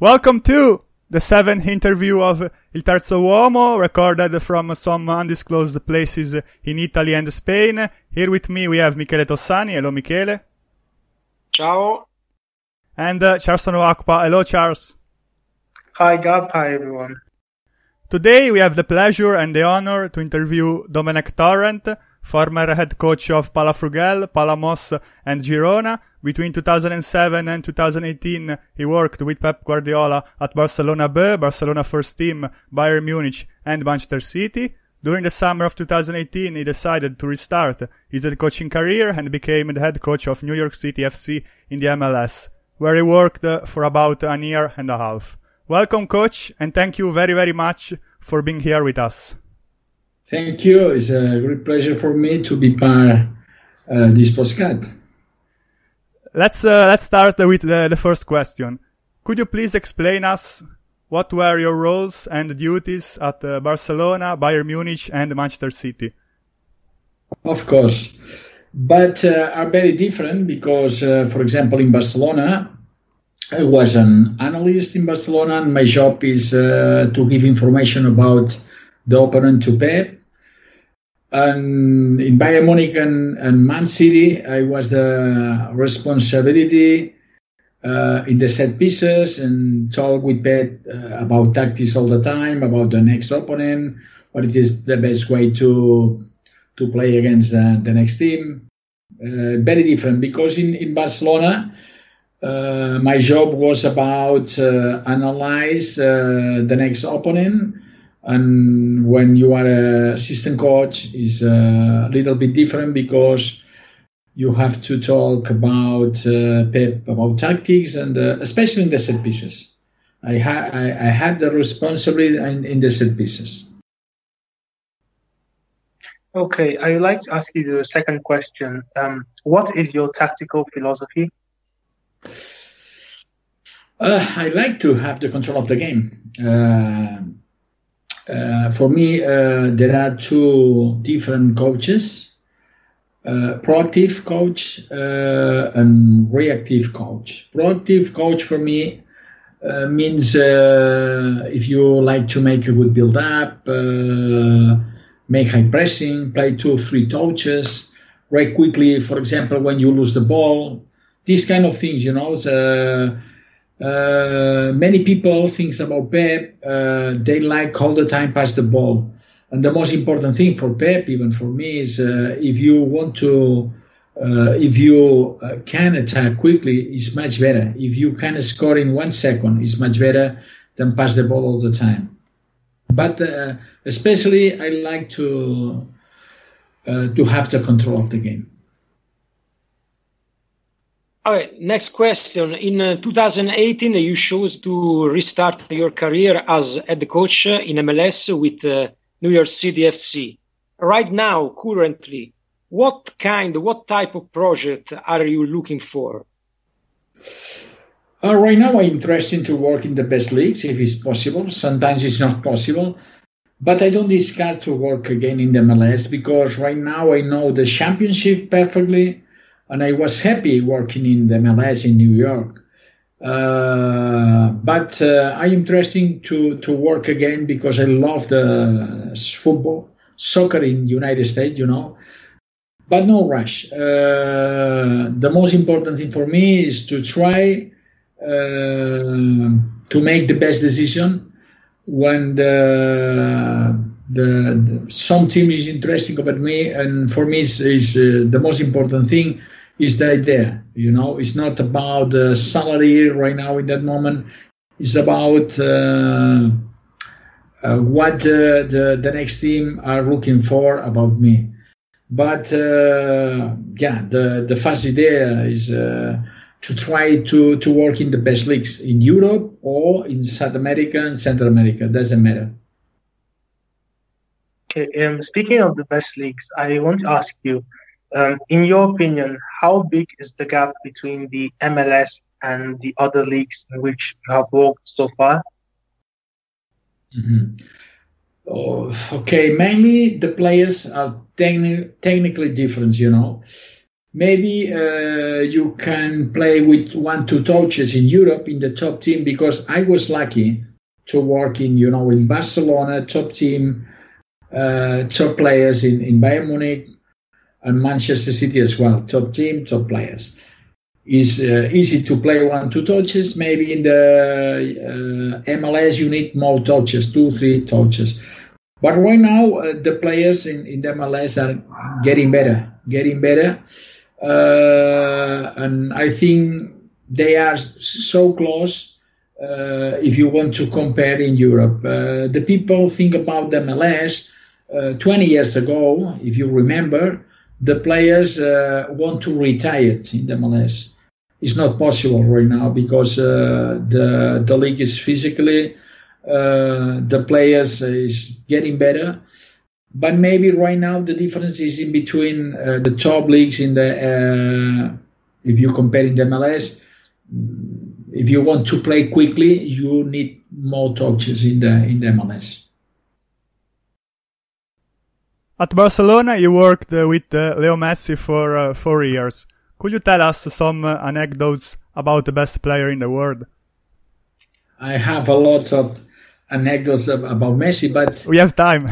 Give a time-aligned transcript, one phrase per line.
[0.00, 2.40] Welcome to the seventh interview of
[2.72, 7.90] Il Terzo Uomo, recorded from some undisclosed places in Italy and Spain.
[8.08, 9.72] Here with me we have Michele Tossani.
[9.72, 10.38] Hello, Michele.
[11.50, 12.06] Ciao.
[12.96, 14.22] And uh, Charles Akpa.
[14.22, 14.94] Hello, Charles.
[15.94, 16.52] Hi, Gab.
[16.52, 17.20] Hi, everyone.
[18.08, 21.88] Today we have the pleasure and the honor to interview Domenec Torrent,
[22.22, 25.98] former head coach of Palafrugell, Palamos, and Girona.
[26.22, 32.48] Between 2007 and 2018, he worked with Pep Guardiola at Barcelona B, Barcelona first team,
[32.74, 34.74] Bayern Munich, and Manchester City.
[35.02, 39.68] During the summer of 2018, he decided to restart his head coaching career and became
[39.68, 43.84] the head coach of New York City FC in the MLS, where he worked for
[43.84, 45.38] about a year and a half.
[45.68, 49.36] Welcome, coach, and thank you very, very much for being here with us.
[50.26, 50.90] Thank you.
[50.90, 54.84] It's a great pleasure for me to be part uh, this postcard.
[56.34, 58.78] Let's uh, let's start with the, the first question.
[59.24, 60.62] Could you please explain us
[61.08, 66.12] what were your roles and duties at uh, Barcelona, Bayern Munich, and Manchester City?
[67.44, 68.12] Of course,
[68.74, 72.76] but uh, are very different because, uh, for example, in Barcelona,
[73.50, 78.58] I was an analyst in Barcelona, and my job is uh, to give information about
[79.06, 80.17] the opponent to Pep
[81.32, 87.14] and in Bayern Munich and, and Man City, I was the responsibility
[87.84, 92.62] uh, in the set pieces and talk with Pep uh, about tactics all the time,
[92.62, 93.96] about the next opponent,
[94.32, 96.24] what is the best way to
[96.76, 98.66] to play against the, the next team.
[99.20, 101.74] Uh, very different because in, in Barcelona,
[102.42, 107.74] uh, my job was about uh, analyze uh, the next opponent
[108.22, 113.62] and when you are a assistant coach is a little bit different because
[114.34, 119.22] you have to talk about uh, Pep about tactics and uh, especially in the set
[119.22, 119.74] pieces.
[120.22, 123.68] I, ha- I, I had the responsibility in, in the set pieces.
[126.34, 128.82] Okay, I would like to ask you the second question.
[128.96, 131.30] Um, what is your tactical philosophy?
[134.00, 136.30] Uh, I like to have the control of the game.
[138.28, 142.32] Uh, for me, uh, there are two different coaches:
[143.24, 147.48] uh, proactive coach uh, and reactive coach.
[147.54, 149.02] Proactive coach for me
[149.64, 153.66] uh, means uh, if you like to make a good build up,
[155.28, 157.90] make high pressing, play two, three touches,
[158.30, 159.00] very quickly.
[159.00, 160.84] For example, when you lose the ball,
[161.24, 162.34] these kind of things, you know.
[163.80, 166.56] Uh, many people thinks about Pep.
[166.66, 169.08] Uh, they like all the time pass the ball,
[169.50, 173.14] and the most important thing for Pep, even for me, is uh, if you want
[173.16, 173.72] to,
[174.20, 177.72] uh, if you uh, can attack quickly, it's much better.
[177.76, 180.42] If you can score in one second, it's much better
[180.74, 182.16] than pass the ball all the time.
[182.90, 183.20] But
[183.84, 185.86] especially, I like to
[186.86, 188.50] to have the control of the game.
[191.58, 192.54] Next question.
[192.54, 198.64] In uh, 2018, you chose to restart your career as head coach in MLS with
[198.64, 198.88] uh,
[199.20, 200.38] New York City FC.
[200.78, 202.32] Right now, currently,
[202.70, 206.24] what kind, what type of project are you looking for?
[208.24, 211.50] Uh, right now, I'm interested to work in the best leagues if it's possible.
[211.50, 212.96] Sometimes it's not possible.
[213.60, 217.50] But I don't discard to work again in the MLS because right now I know
[217.50, 219.22] the championship perfectly
[219.70, 222.64] and I was happy working in the MLS in New York.
[223.20, 229.90] Uh, but uh, I am interested to to work again because I love the football,
[230.16, 231.96] soccer in the United States, you know.
[232.88, 233.70] But no rush.
[233.72, 237.70] Uh, the most important thing for me is to try
[238.22, 239.50] uh,
[239.90, 241.32] to make the best decision
[241.86, 243.78] when the
[244.10, 244.24] the,
[244.64, 248.60] the, some team is interesting about me and for me is, is uh, the most
[248.60, 249.40] important thing
[249.78, 250.62] is the idea.
[250.74, 254.26] You know, it's not about the salary right now in that moment.
[254.78, 256.50] It's about uh,
[257.62, 261.48] uh, what the the next team are looking for about me.
[262.10, 266.22] But uh, yeah, the the first idea is uh,
[266.62, 271.04] to try to to work in the best leagues in Europe or in South America
[271.04, 271.88] and Central America.
[271.88, 272.50] Doesn't matter.
[274.70, 275.04] Okay.
[275.04, 277.64] Um, speaking of the best leagues, I want to ask you
[278.14, 283.24] um, in your opinion, how big is the gap between the MLS and the other
[283.24, 285.42] leagues in which you have worked so far?
[287.16, 287.56] Mm-hmm.
[288.48, 293.42] Oh, okay, mainly the players are techni- technically different, you know.
[294.14, 299.24] maybe uh, you can play with one two touches in Europe in the top team
[299.24, 300.64] because I was lucky
[301.06, 303.86] to work in you know in Barcelona top team,
[304.52, 306.88] uh, top players in in Bayern Munich
[307.62, 310.40] and Manchester City as well top team top players.
[311.06, 313.36] Is uh, easy to play one two touches.
[313.36, 318.20] Maybe in the uh, MLS you need more touches, two three touches.
[318.82, 321.58] But right now uh, the players in, in the MLS are
[322.02, 323.58] getting better, getting better
[324.22, 326.72] uh, and I think
[327.08, 328.96] they are so close.
[329.40, 334.30] Uh, if you want to compare in Europe, uh, the people think about the MLS.
[334.98, 337.24] 20 years ago, if you remember,
[337.60, 338.38] the players
[338.90, 340.90] want to retire in the MLS
[341.40, 345.76] it's not possible right now because uh, the the league is physically
[346.26, 349.20] uh, the players is getting better.
[349.94, 353.88] But maybe right now the difference is in between uh, the top leagues in the
[353.88, 354.96] uh,
[355.44, 356.84] if you compare in the MLS
[358.12, 362.67] if you want to play quickly you need more touches in the in the MLS
[365.60, 369.46] at Barcelona you worked uh, with uh, Leo Messi for uh, 4 years
[369.78, 373.44] could you tell us some uh, anecdotes about the best player in the world
[374.80, 376.00] I have a lot of
[376.50, 378.88] anecdotes about Messi but we have time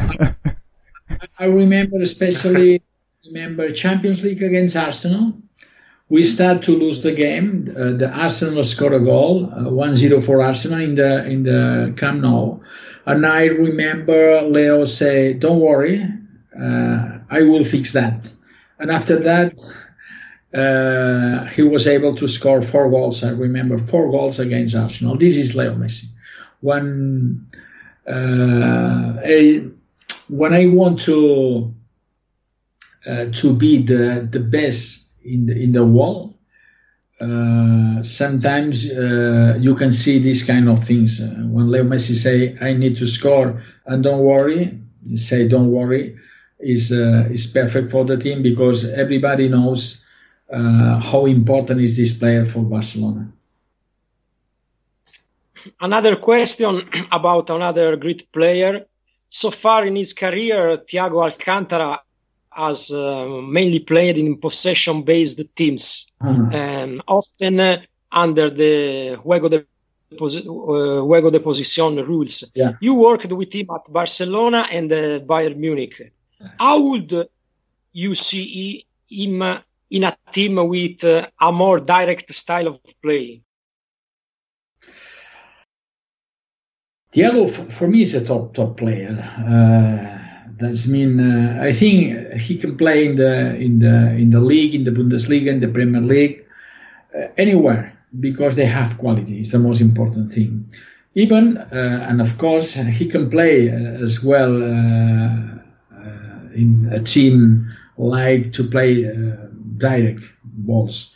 [1.39, 2.81] I remember especially
[3.27, 5.33] remember Champions League against Arsenal.
[6.09, 7.73] We start to lose the game.
[7.77, 12.21] Uh, the Arsenal scored a goal, uh, 1-0 for Arsenal in the in the Camp
[12.21, 12.59] Nou.
[13.05, 16.05] And I remember Leo say, "Don't worry,
[16.59, 18.33] uh, I will fix that."
[18.79, 19.53] And after that,
[20.53, 23.23] uh, he was able to score four goals.
[23.23, 25.17] I remember four goals against Arsenal.
[25.17, 26.05] This is Leo Messi.
[26.61, 27.45] When
[28.07, 29.65] uh, a
[30.29, 31.73] when I want to
[33.07, 36.33] uh, to be the the best in the in the world,
[37.19, 41.21] uh, sometimes uh, you can see these kind of things.
[41.21, 44.79] Uh, when Leo Messi say, "I need to score," and don't worry,
[45.15, 46.15] say, "Don't worry,"
[46.59, 50.05] is uh, is perfect for the team because everybody knows
[50.51, 53.31] uh, how important is this player for Barcelona.
[55.79, 58.85] Another question about another great player
[59.29, 61.99] so far in his career, Thiago Alcantara
[62.51, 66.55] has uh, mainly played in possession based teams, mm-hmm.
[66.55, 67.77] um, often uh,
[68.11, 72.49] under the juego de, uh, juego de posición rules.
[72.55, 72.73] Yeah.
[72.81, 76.11] You worked with him at Barcelona and uh, Bayern Munich.
[76.59, 77.29] How would
[77.93, 79.41] you see him
[79.89, 83.41] in a team with a more direct style of play?
[87.13, 89.17] Thiago, for me, is a top top player.
[89.17, 90.17] Uh,
[90.59, 94.75] that's mean uh, I think he can play in the in the in the league,
[94.75, 96.45] in the Bundesliga, in the Premier League,
[97.17, 99.39] uh, anywhere because they have quality.
[99.39, 100.69] It's the most important thing.
[101.15, 105.56] Even uh, and of course he can play uh, as well uh,
[106.57, 109.03] in a team like to play
[109.77, 111.15] direct balls.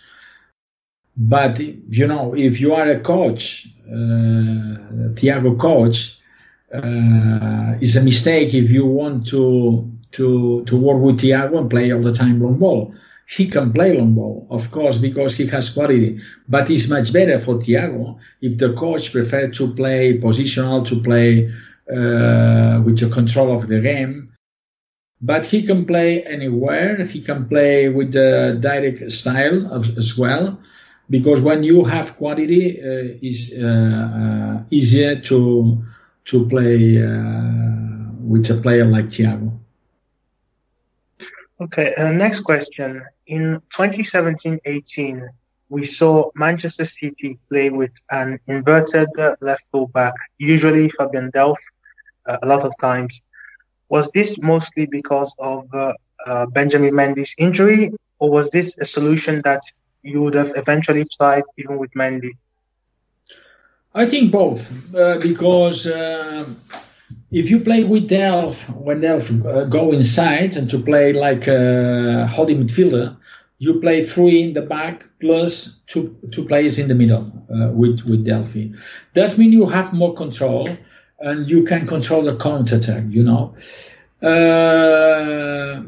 [1.18, 6.18] But you know, if you are a coach uh, Thiago coach
[6.74, 11.92] uh, is a mistake if you want to to to work with Thiago and play
[11.92, 12.94] all the time long ball.
[13.28, 16.20] He can play long ball, of course, because he has quality.
[16.50, 21.48] But it's much better for Thiago if the coach prefers to play positional, to play
[21.90, 24.31] uh, with the control of the game.
[25.22, 27.04] But he can play anywhere.
[27.06, 30.58] He can play with the direct style of, as well
[31.12, 35.84] because when you have quality, uh, it's uh, uh, easier to
[36.26, 36.98] to play
[38.22, 39.52] with a player like Thiago.
[41.60, 43.04] Okay, uh, next question.
[43.28, 45.28] In 2017-18,
[45.70, 49.10] we saw Manchester City play with an inverted
[49.42, 51.64] left full back, usually Fabian Delph,
[52.26, 53.22] uh, a lot of times.
[53.92, 55.68] Was this mostly because of
[56.26, 59.62] uh, Benjamin Mendy's injury, or was this a solution that
[60.04, 62.32] you would have eventually tried even with Mendy?
[63.94, 64.62] I think both,
[64.96, 66.46] uh, because uh,
[67.32, 72.28] if you play with Delph, when Delph uh, go inside and to play like a
[72.28, 73.16] holding midfielder,
[73.60, 78.02] you play three in the back plus two two players in the middle uh, with
[78.10, 78.68] with Delphi.
[79.14, 80.70] That means you have more control
[81.22, 83.04] and you can control the counter attack.
[83.10, 83.56] You know
[84.22, 85.82] uh,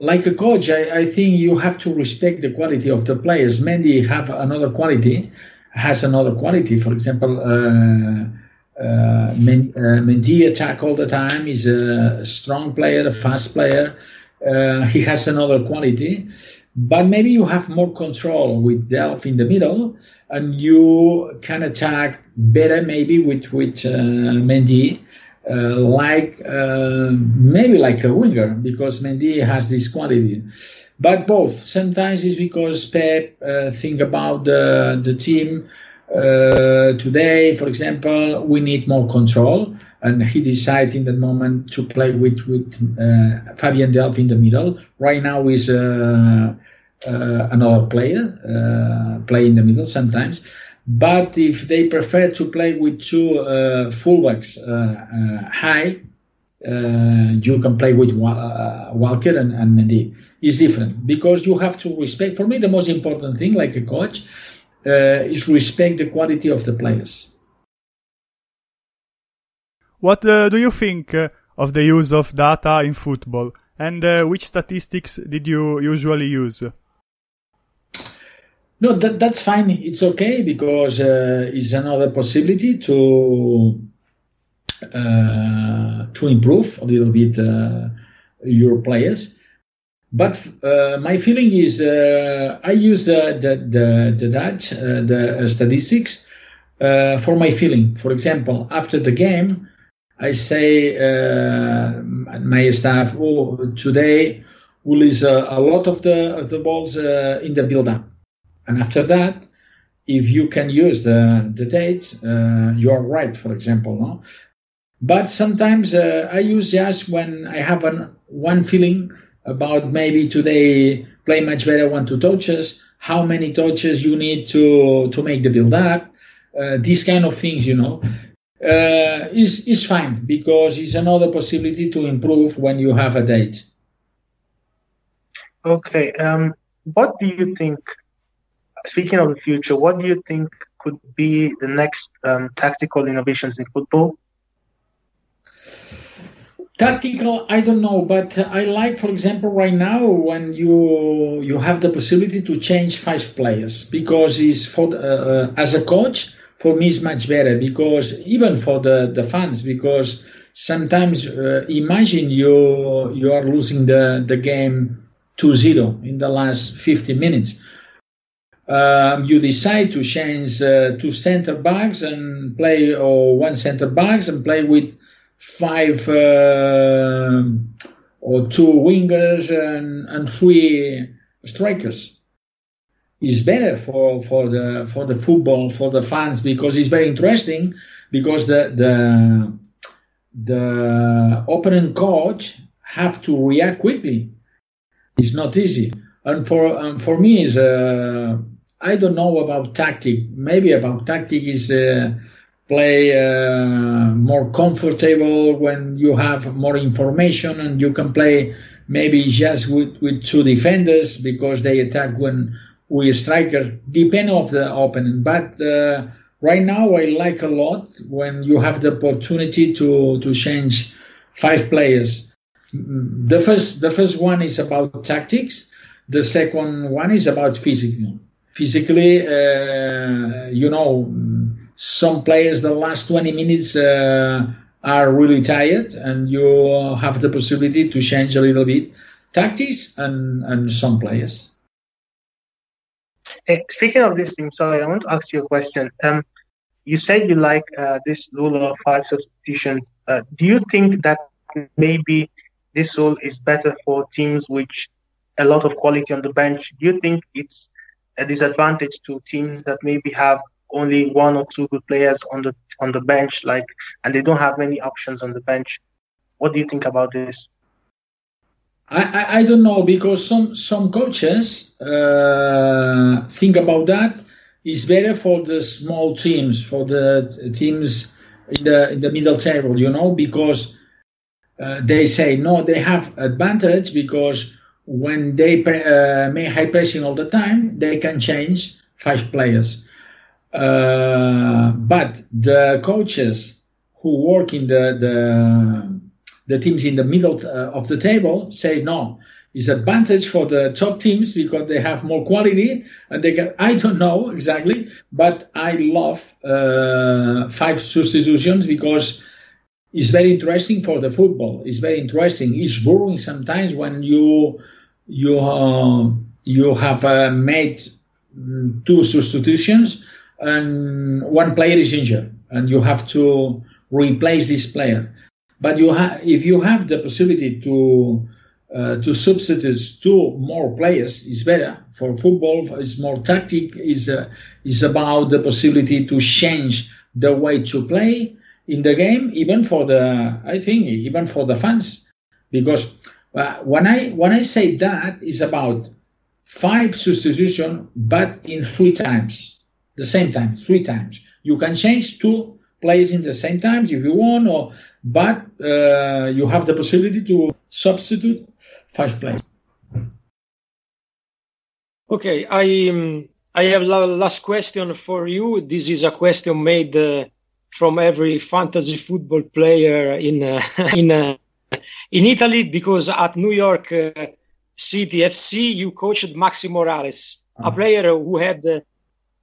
[0.00, 3.60] like a coach, I, I, think you have to respect the quality of the players.
[3.60, 5.30] Mendy have another quality,
[5.72, 6.78] has another quality.
[6.80, 11.46] For example, uh, uh, Mendy attack all the time.
[11.46, 13.96] He's a strong player, a fast player.
[14.46, 16.28] Uh, he has another quality.
[16.76, 19.96] But maybe you have more control with Delph in the middle,
[20.30, 23.90] and you can attack better maybe with with uh,
[24.48, 25.00] Mendy,
[25.48, 30.42] uh, like uh, maybe like a winger because Mendy has this quality.
[30.98, 35.68] But both sometimes it's because Pep uh, think about the the team.
[36.14, 41.82] Uh, today, for example, we need more control, and he decided in that moment to
[41.82, 44.78] play with with uh, Fabian Delph in the middle.
[45.00, 46.54] Right now, is uh,
[47.06, 50.46] uh, another player uh, play in the middle sometimes.
[50.86, 54.56] But if they prefer to play with two uh, fullbacks
[55.52, 56.00] high,
[56.60, 60.14] you can play with Walker and, and Mendy.
[60.42, 62.36] It's different because you have to respect.
[62.36, 64.26] For me, the most important thing, like a coach,
[64.84, 67.34] is respect the quality of the players.
[70.00, 73.52] What uh, do you think uh, of the use of data in football?
[73.78, 76.62] And uh, which statistics did you usually use?
[78.80, 79.70] No, that, that's fine.
[79.70, 83.80] It's okay because uh, it's another possibility to
[84.82, 87.88] uh, to improve a little bit uh,
[88.44, 89.38] your players.
[90.16, 95.48] But uh, my feeling is uh, I use the the the, the Dutch uh, the
[95.48, 96.26] statistics
[96.78, 97.96] for my feeling.
[97.96, 99.68] For example, after the game,
[100.20, 100.96] I say
[102.54, 104.44] my staff, "Oh, today
[104.84, 108.04] we lose a, a lot of the of the balls in the build-up."
[108.66, 109.46] And after that,
[110.06, 113.96] if you can use the, the date, uh, you are right, for example.
[113.98, 114.22] No?
[115.00, 119.10] But sometimes uh, I use just when I have an, one feeling
[119.44, 125.08] about maybe today play much better one two touches, how many touches you need to,
[125.10, 126.10] to make the build up,
[126.58, 128.02] uh, these kind of things, you know.
[128.62, 133.62] Uh, is is fine because it's another possibility to improve when you have a date.
[135.66, 136.12] Okay.
[136.12, 137.78] Um, what do you think
[138.86, 140.48] speaking of the future, what do you think
[140.78, 144.16] could be the next um, tactical innovations in football?
[146.76, 151.80] Tactical, I don't know, but I like, for example, right now when you you have
[151.80, 156.88] the possibility to change five players because it's for uh, as a coach for me
[156.88, 162.56] it's much better because even for the the fans because sometimes uh, imagine you
[163.20, 164.76] you are losing the the game
[165.38, 167.60] 2-0 in the last 50 minutes.
[168.66, 174.26] Um, you decide to change uh, two center backs and play, or one center backs
[174.28, 174.96] and play with
[175.46, 177.42] five uh,
[178.20, 181.08] or two wingers and, and three
[181.44, 182.20] strikers.
[183.20, 187.74] It's better for, for the for the football for the fans because it's very interesting
[188.10, 189.58] because the the
[190.44, 194.30] the opponent coach have to react quickly.
[195.16, 195.92] It's not easy,
[196.24, 197.56] and for um, for me is.
[197.56, 198.38] Uh,
[198.80, 200.28] I don't know about tactic.
[200.30, 202.12] Maybe about tactic is uh,
[202.68, 208.54] play uh, more comfortable when you have more information and you can play
[208.88, 214.74] maybe just with, with two defenders because they attack when we striker depend of the
[214.74, 215.24] opponent.
[215.24, 216.06] But uh,
[216.40, 220.94] right now I like a lot when you have the opportunity to to change
[221.34, 222.34] five players.
[222.72, 225.70] The first the first one is about tactics.
[226.08, 228.18] The second one is about physical
[228.54, 231.12] physically, uh, you know,
[231.76, 234.46] some players the last 20 minutes uh,
[234.82, 238.92] are really tired, and you have the possibility to change a little bit
[239.32, 241.54] tactics and, and some players.
[243.46, 245.90] Hey, speaking of this thing, sorry, I want to ask you a question.
[246.02, 246.22] Um,
[246.84, 249.90] you said you like uh, this rule of five substitutions.
[250.06, 251.18] Uh, do you think that
[251.76, 252.30] maybe
[252.74, 254.88] this rule is better for teams which
[255.38, 256.74] a lot of quality on the bench?
[256.78, 257.70] Do you think it's
[258.18, 260.40] a disadvantage to teams that maybe have
[260.74, 263.64] only one or two good players on the on the bench, like,
[264.02, 265.80] and they don't have many options on the bench.
[266.38, 267.48] What do you think about this?
[268.88, 274.20] I, I, don't know because some some coaches uh, think about that.
[274.64, 278.16] It's better for the small teams, for the teams
[278.50, 280.78] in the in the middle table, you know, because
[281.60, 284.54] uh, they say no, they have advantage because
[284.86, 289.83] when they uh, make high pressing all the time, they can change five players.
[290.54, 293.62] Uh, but the coaches
[294.00, 296.00] who work in the the,
[296.46, 299.18] the teams in the middle uh, of the table say no.
[299.54, 303.54] It's advantage for the top teams because they have more quality and they can.
[303.58, 309.24] I don't know exactly, but I love uh, five substitutions because
[309.92, 311.62] it's very interesting for the football.
[311.64, 312.54] It's very interesting.
[312.60, 314.60] It's boring sometimes when you
[315.06, 316.10] you uh,
[316.44, 317.80] you have uh, made
[318.38, 320.04] mm, two substitutions
[320.40, 325.14] and one player is injured and you have to replace this player.
[325.60, 328.28] But you have, if you have the possibility to
[328.74, 332.66] uh, to substitute two more players, is better for football.
[332.80, 333.76] It's more tactic.
[333.76, 334.28] is uh,
[334.64, 338.36] is about the possibility to change the way to play
[338.66, 342.10] in the game, even for the I think even for the fans,
[342.50, 342.98] because
[343.34, 345.88] uh, when I when I say that is about
[346.44, 349.60] five substitution, but in three times,
[349.96, 351.20] the same time, three times.
[351.42, 354.72] You can change two players in the same times if you want, or
[355.02, 358.46] but uh, you have the possibility to substitute
[358.88, 359.40] five players.
[362.10, 365.60] Okay, I um, I have la- last question for you.
[365.60, 367.24] This is a question made uh,
[367.70, 370.60] from every fantasy football player in uh,
[371.00, 371.36] in uh,
[372.10, 374.26] in Italy because at New York uh,
[374.76, 377.70] City FC you coached Maxi Moralez, uh-huh.
[377.70, 378.80] a player who had uh,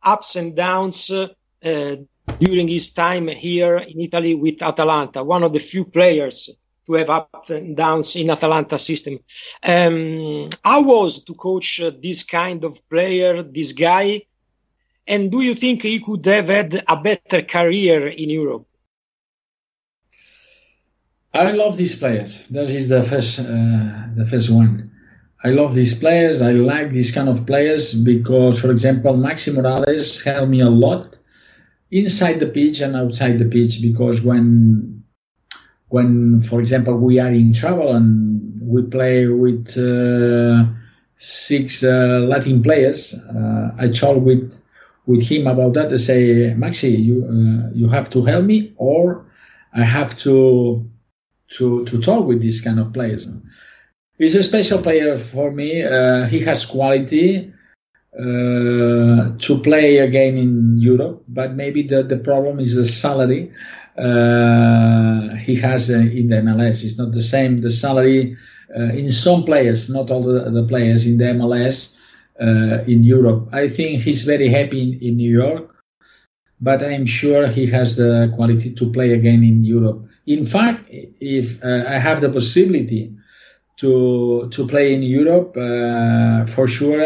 [0.03, 1.95] ups and downs uh,
[2.39, 5.23] during his time here in Italy with Atalanta.
[5.23, 9.19] One of the few players to have ups and downs in Atalanta system.
[9.63, 14.23] Um, how was to coach uh, this kind of player, this guy?
[15.07, 18.65] And do you think he could have had a better career in Europe?
[21.33, 22.43] I love these players.
[22.49, 23.43] That is the first, uh,
[24.15, 24.90] the first one.
[25.43, 26.41] I love these players.
[26.41, 31.17] I like these kind of players because, for example, Maxi Moralez helped me a lot
[31.89, 35.03] inside the pitch and outside the pitch because when
[35.89, 40.63] when, for example, we are in trouble and we play with uh,
[41.17, 44.57] six uh, Latin players, uh, I talk with
[45.05, 45.91] with him about that.
[45.91, 49.25] I say, Maxi, you uh, you have to help me, or
[49.73, 50.87] I have to
[51.57, 53.27] to to talk with these kind of players.
[54.21, 55.83] He's a special player for me.
[55.83, 57.51] Uh, he has quality.
[58.13, 63.49] Uh, to play again in Europe, but maybe the, the problem is the salary
[63.97, 66.83] uh, he has uh, in the MLS.
[66.83, 67.61] It's not the same.
[67.61, 68.35] The salary
[68.77, 71.97] uh, in some players, not all the, the players in the MLS
[72.41, 73.47] uh, in Europe.
[73.53, 75.73] I think he's very happy in, in New York,
[76.59, 80.05] but I'm sure he has the quality to play again in Europe.
[80.27, 83.15] In fact, if I have the possibility
[83.81, 87.01] to to play in Europe, uh, for sure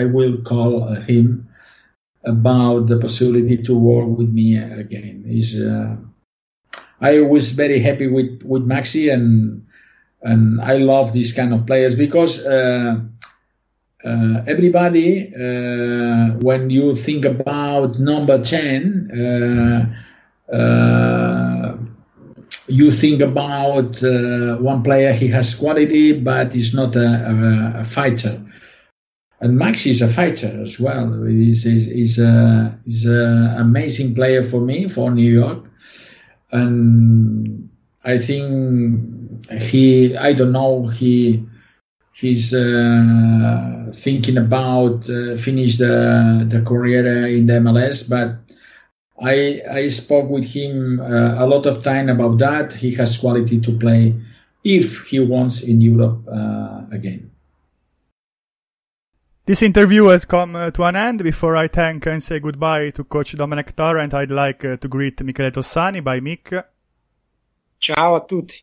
[0.00, 1.48] I will call him
[2.24, 5.24] about the possibility to work with me again.
[5.26, 5.96] He's uh,
[7.00, 9.66] I was very happy with with Maxi and
[10.22, 13.00] and I love these kind of players because uh,
[14.04, 21.63] uh, everybody uh, when you think about number ten uh, uh,
[22.68, 27.84] you think about uh, one player he has quality but he's not a, a, a
[27.84, 28.40] fighter
[29.40, 31.22] and Maxi is a fighter as well.
[31.24, 35.64] He's, he's, he's, a, he's an amazing player for me for New York
[36.52, 37.68] and
[38.04, 41.44] I think he I don't know he
[42.12, 48.36] he's uh, thinking about uh, finish the the career in the MLS but
[49.22, 53.60] I I spoke with him uh, a lot of time about that he has quality
[53.60, 54.14] to play
[54.64, 57.30] if he wants in Europe uh, again
[59.46, 61.22] this interview has come uh, to an end.
[61.22, 65.22] Before I thank and say goodbye to Coach Domenec Torrent, I'd like uh, to greet
[65.22, 66.64] Michele Tossani by Mick.
[67.78, 68.62] Ciao a tutti.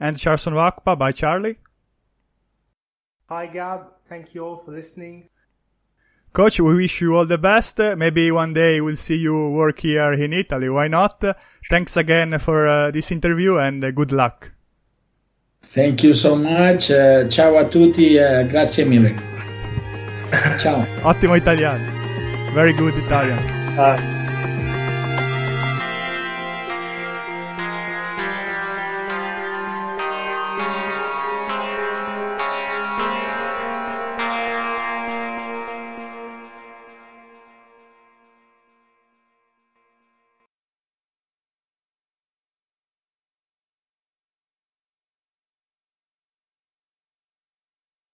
[0.00, 1.58] And Charles Akpa by Charlie.
[3.28, 5.28] Hi Gab, thank you all for listening.
[6.34, 7.78] Coach, we wish you all the best.
[7.78, 10.68] Maybe one day we'll see you work here in Italy.
[10.68, 11.22] Why not?
[11.70, 14.50] Thanks again for uh, this interview and uh, good luck.
[15.62, 16.90] Thank you so much.
[16.90, 18.18] Uh, ciao a tutti.
[18.18, 19.14] Uh, grazie mille.
[20.58, 20.84] Ciao.
[21.04, 21.84] Ottimo italiano.
[22.52, 23.38] Very good Italian.
[23.78, 24.23] Uh,